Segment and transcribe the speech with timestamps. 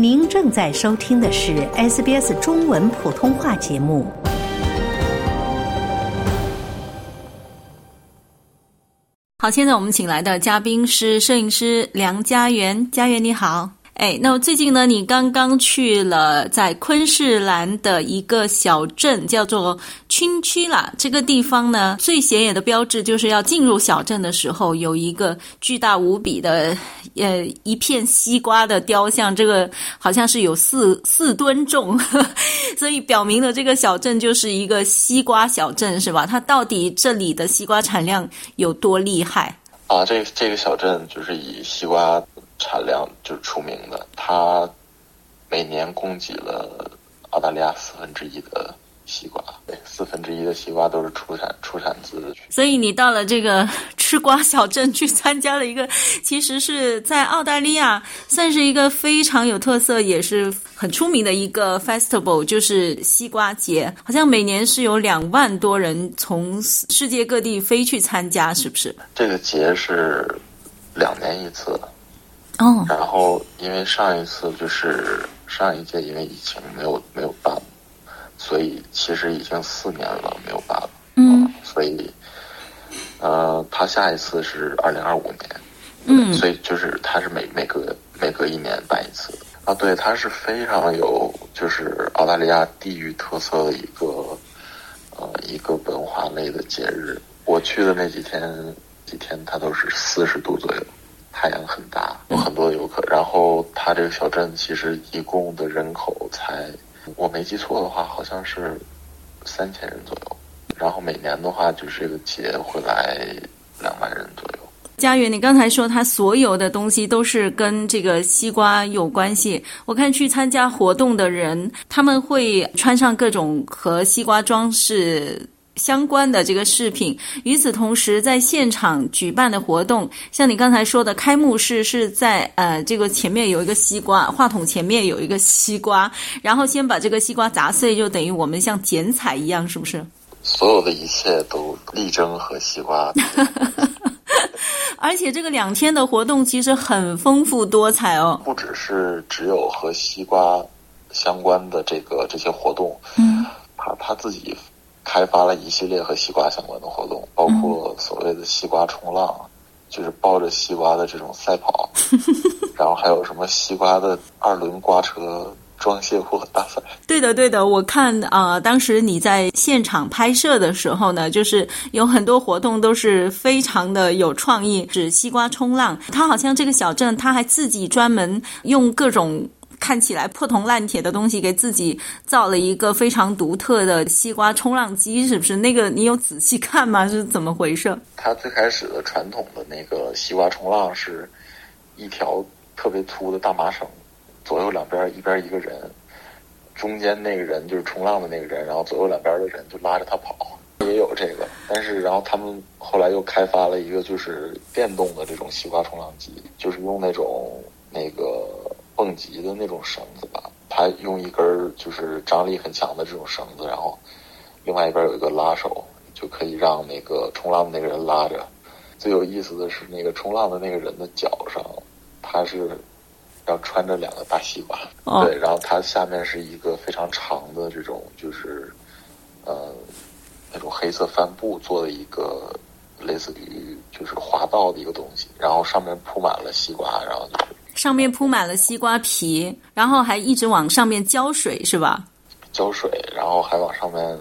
[0.00, 4.06] 您正在收听的是 SBS 中文普通话节目。
[9.38, 13.72] 好，现在我们请来的嘉宾是摄影师梁家园，家园你好。
[13.98, 19.76] 哎，那么最近呢，你刚刚去了在昆士兰的一个小镇，叫做
[20.08, 20.92] 青区啦。
[20.96, 26.78] 这个地方呢，最显眼的标志就是要进入小镇的时候，有一个巨大无比的
[27.16, 29.68] 呃一片西瓜的雕像，这个
[29.98, 31.98] 好像是有四四吨重，
[32.78, 36.24] 所以表明了这个小镇就是一个西瓜小镇，是吧？
[36.24, 39.58] 它到底这里的西瓜产量有多厉害？
[39.88, 42.22] 啊，这这个小镇就是以西瓜。
[42.58, 44.68] 产量就是出名的，它
[45.50, 46.90] 每年供给了
[47.30, 48.74] 澳大利亚四分之一的
[49.06, 52.34] 西瓜，对，四分之一的西瓜都是出产出产自。
[52.50, 53.66] 所以你到了这个
[53.96, 55.88] 吃瓜小镇去参加了一个，
[56.22, 63.90] 其实是在澳大利亚算是一个非常有特色，也是很出名的一个 festival，就是西瓜节。
[64.04, 68.94] 好像每年是有两万多人从世界各地飞去参加，是不是？
[69.14, 70.26] 这个节是
[70.94, 71.78] 两年一次。
[72.58, 77.56] 哦，然后因为上一次就是上一届因为疫情没有没有办，
[78.36, 80.90] 所以其实已经四年了没有办了。
[81.14, 82.12] 嗯，所以，
[83.20, 85.60] 呃，他下一次是二零二五年。
[86.10, 89.32] 嗯，所以就是他是每每隔每隔一年办一次。
[89.64, 94.06] 啊，对，它是非常有就是澳大利亚地域特色的一个
[95.14, 97.20] 呃一个文化类的节日。
[97.44, 98.40] 我去的那几天
[99.04, 100.82] 几天，它都是四十度左右。
[101.40, 103.00] 太阳很大，有很多游客。
[103.08, 106.68] 然后它这个小镇其实一共的人口才，
[107.14, 108.76] 我没记错的话，好像是
[109.44, 110.36] 三千人左右。
[110.76, 113.24] 然后每年的话，就是这个节会来
[113.80, 114.58] 两万人左右。
[114.96, 119.64] 佳悦，你刚才说他所有的东西都是跟这个西瓜有关系。
[119.84, 125.40] 我看去参加活动的人，他们会穿上各种和西瓜装饰。
[125.78, 127.16] 相关的这个饰品。
[127.44, 136.10] 与此同时，在现场举办的活动，像你刚才说的，开幕式是在呃这个前面有一个西瓜，话筒前面有一个西瓜，
[136.42, 140.04] 然后先把这个西瓜砸碎，就等于我们像剪彩一样，是不是？
[140.42, 143.12] 所有的一切都力争和西瓜。
[145.00, 150.60] 而且这个两天的活动其实很丰富多彩哦，不只是只有和西瓜
[151.12, 153.44] 相关的这个这些活动，嗯，
[153.76, 154.56] 他他自己。
[155.08, 159.34] 开发了一系列和西瓜相关的活动，包括所谓的西瓜冲浪，
[159.88, 161.88] 就是抱着西瓜的这种赛跑，
[162.76, 166.82] 然后还有什么西瓜的二轮刮车装卸货大赛。
[167.06, 175.98] 对的，对的，我看啊，当时你在现场拍摄的时候呢，就是有很多活动都是非常的有创意，指西瓜冲浪。
[176.12, 179.48] 他好像这个小镇，他还自己专门用各种。
[179.80, 185.56] 看起来破铜烂铁的东西，给自己造了一个非常独特的西瓜冲浪机，是不是？
[185.56, 187.08] 那个你有仔细看吗？
[187.08, 187.96] 是怎么回事？
[188.16, 191.28] 它最开始的传统的那个西瓜冲浪是
[191.96, 192.44] 一条
[192.76, 193.86] 特别粗的大麻绳，
[194.44, 195.78] 左右两边一边一个人，
[196.74, 201.48] 中间那个人就是冲浪的那个人，然后左右两边的人就拉着他跑，也有这个。
[201.68, 208.46] 但是然后他们后来又开发了一个就是电动的这种西瓜冲浪机，就是用那种那个。
[208.98, 213.96] 蹦极的那种绳子吧，他用一根就是张力很强的这种绳子，然后
[214.64, 218.44] 另外一边有一个拉手，就可以让那个冲浪的那个人拉着。
[218.98, 221.64] 最有意思的是，那个冲浪的那个人的脚上，
[222.20, 222.76] 他是
[223.46, 224.76] 要穿着两个大西瓜，
[225.22, 228.68] 对，然后他下面是一个非常长的这种就是
[229.44, 229.72] 呃
[230.52, 232.52] 那种黑色帆布做的一个
[233.00, 237.54] 类似于就是滑道的一个东西，然后上面铺满了西瓜，然后就是。
[237.78, 242.04] 上面铺满了西瓜皮，然后还一直往上面浇水，是吧？
[242.52, 244.18] 浇水，然后还往上面，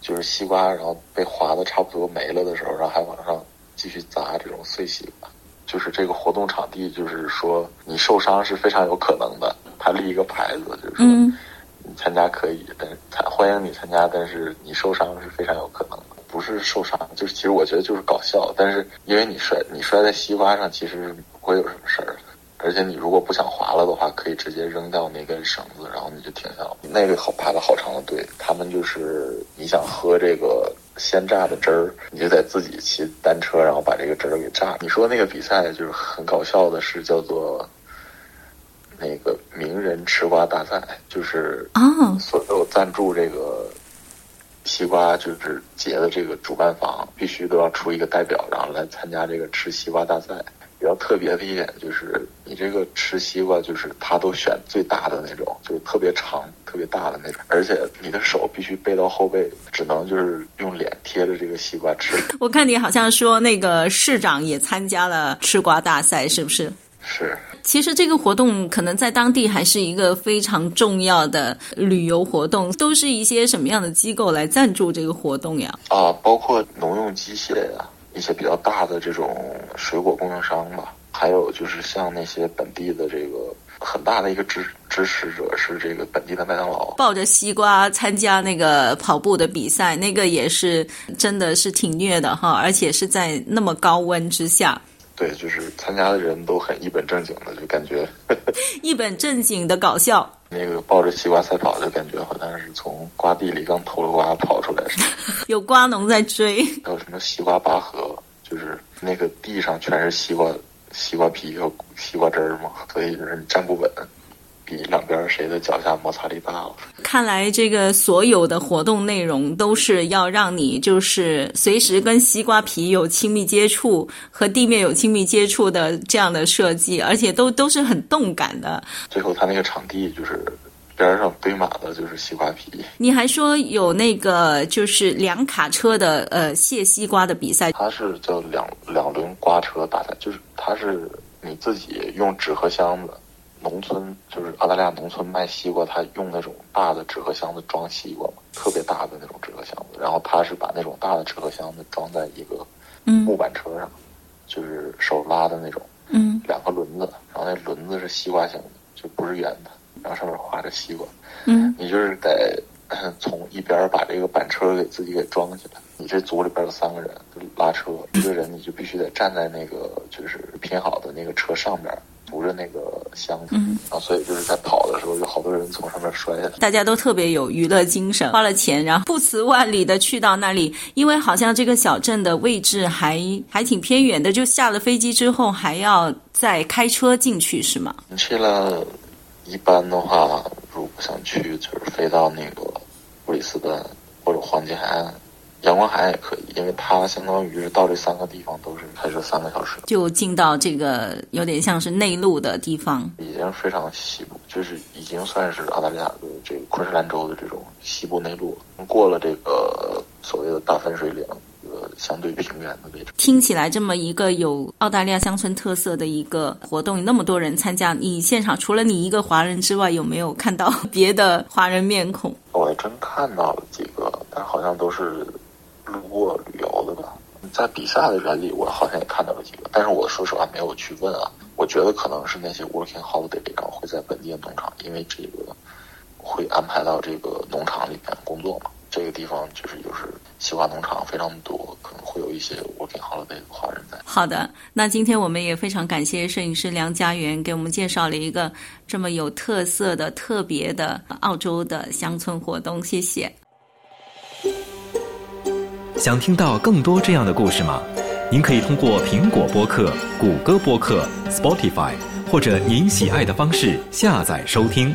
[0.00, 3.44] 就是西瓜，然后被划的差不多没了的时候，然后还往上
[3.74, 5.28] 继续砸这种碎西瓜。
[5.66, 9.56] 就是这个活动场地，就是说你受伤是非常有可能的。
[9.76, 12.96] 他立一个牌子，就是说你参加可以，但是
[13.28, 16.04] 欢迎你参加，但是你受伤是非常有可能的。
[16.28, 18.54] 不是受伤，就是其实我觉得就是搞笑。
[18.56, 22.16] 但是因为你摔，你摔在西瓜上，其实不会有什么事儿。
[22.60, 26.76] 而且你如果不想滑了的话，可以直接扔掉那根绳子，然后你就停下了。
[26.82, 34.76] 那个好排了好长的队，他们就是你想喝这个鲜榨的汁儿，你就得自己骑单车，然后把这个汁儿给榨。
[34.80, 37.68] 你说那个比赛就是很搞笑的，是叫做
[38.98, 41.80] 那个名人吃瓜大赛，就是啊，
[42.18, 43.70] 所有赞助这个
[44.64, 50.34] 西瓜就是节的这个主办方必须都要出一个代表，然后来参加这个吃西瓜大赛。
[50.88, 62.16] 比较特别的一点就是，你这个吃西瓜，就是他都选最大的那种，就是特别长、特别大的那种，而且你的手必须背到后背，只能就是用脸贴着这个西瓜吃。
[62.40, 66.72] 我看你好像说那个市长也参加了吃瓜大赛，是不是？
[67.02, 67.36] 是。
[67.62, 75.78] 其实这个活动可能在当地还是一个非常重要的旅游活动，都是一些什么样的机构来赞助这个活动呀？
[75.90, 77.86] 啊，包括农用机械呀。
[78.14, 79.30] 一些比较大的这种
[79.78, 90.86] 水果供应商吧，还有就是像那些本地的这个很大的一个支支持者是这个本地的麦当劳，抱着西瓜参加那个跑步的比赛，那个也是
[91.16, 94.80] 真的是挺虐的哈，而且是在那么高温之下。
[95.14, 98.08] 对，就是参加的人都很一本正经的，就感觉
[98.82, 100.28] 一本正经的搞笑。
[100.48, 105.06] 那个抱着西瓜赛跑，就感觉好像是从瓜地里刚偷了瓜跑出来似的。
[105.48, 106.64] 有瓜农在追。
[106.84, 108.16] 还有什么西瓜拔河，
[108.48, 110.52] 就是那个地上全是西瓜、
[110.92, 113.90] 西瓜皮和西瓜汁儿嘛，所以就是你站不稳。
[114.64, 116.76] 比两边谁的脚下摩擦力大了？
[117.02, 128.84] 看来这个所有的活动内容都是要让你就是随时跟西瓜皮有亲密接触，和地面有亲密接触的这样的设计，而且都都是很动感的。
[129.08, 130.44] 最后，他那个场地就是
[130.98, 132.84] 边上堆满的就是西瓜皮。
[132.98, 137.72] 你还说有那个就是两卡车的呃卸西瓜的比赛？
[137.72, 141.10] 它是叫两两轮瓜车大赛，就是它是
[141.40, 143.14] 你自己用纸盒箱子。
[143.60, 149.98] 农村就是澳大利亚农村卖西瓜，他用那种大的纸盒箱子装西瓜嘛，特别大的那种纸盒箱子。
[150.00, 152.64] 然后他是把那种大的纸盒箱子装在一个
[153.02, 153.90] 木板车上，
[154.46, 159.70] 就是手拉的那种，嗯两个轮子，然后那轮子是西瓜形的，就不是圆的，
[160.08, 161.06] 然后上面画着西瓜。
[161.44, 162.62] 嗯，你就是得
[163.20, 165.80] 从一边把这个板车给自己给装起来。
[165.98, 167.10] 你这组里边有三个人
[167.56, 171.92] 拉车，一个人你就必须得站在那个就是拼好的那个车上边。
[172.30, 173.56] 扶着那个箱子，
[173.88, 176.50] 啊，所以就是在跑的时候，有好多人从上面摔下来。
[176.58, 183.18] 大家都特别有娱乐精神，花了钱，然后不辞万里的去到那里，因为好像这个小镇的位置还
[183.48, 187.94] 还挺偏远的，就下了飞机之后还要再开车进去，是吗？
[188.14, 188.86] 去了，
[189.48, 192.62] 一般的话，如果想去，就是飞到那个
[193.24, 193.82] 布里斯本
[194.22, 195.14] 或者黄金海岸。
[195.62, 208.56] 阳光海岸也可以，因为它相当于是到这三个地方都是开车三个小时，就进到这个有点像是内陆的地方，已经非常西部，就是已经算是澳大利亚的这个昆士兰州的这种西部内陆，
[208.86, 211.36] 过了这个所谓的大分水岭，呃，
[211.98, 213.12] 相对平原的位置。
[213.18, 222.34] 听起来这么一个有澳大利亚乡村特色的一个活动，那么多人参加，你现场除了你一个华人之外，有没有看到别的华人面孔？
[222.52, 225.26] 我还真看到了几个，但好像都是。
[225.88, 227.14] 路过旅游的吧，
[227.50, 231.32] 在比赛的人里，我好像也看到了几个，但是我说实话没有去问啊。
[231.56, 235.56] 我觉得可能是那些 working holiday，然后会在本地的农场，因为这个
[236.18, 238.70] 会安排到这个农场里面工作嘛。
[238.90, 243.98] 这个地方就是就是西瓜农场非常多，可能会有一些 working holiday 的华人在。
[244.04, 248.50] 好的，那今天我们也非常感谢摄影师梁家园给我们介绍了一个
[248.86, 253.30] 这么有特色的、特别的澳洲的乡村活动，谢谢。
[255.96, 257.82] 想听到更多这样的故事吗？
[258.30, 261.94] 您可以通过苹果播客、谷歌播客、Spotify
[262.30, 264.94] 或者您喜爱的方式下载收听。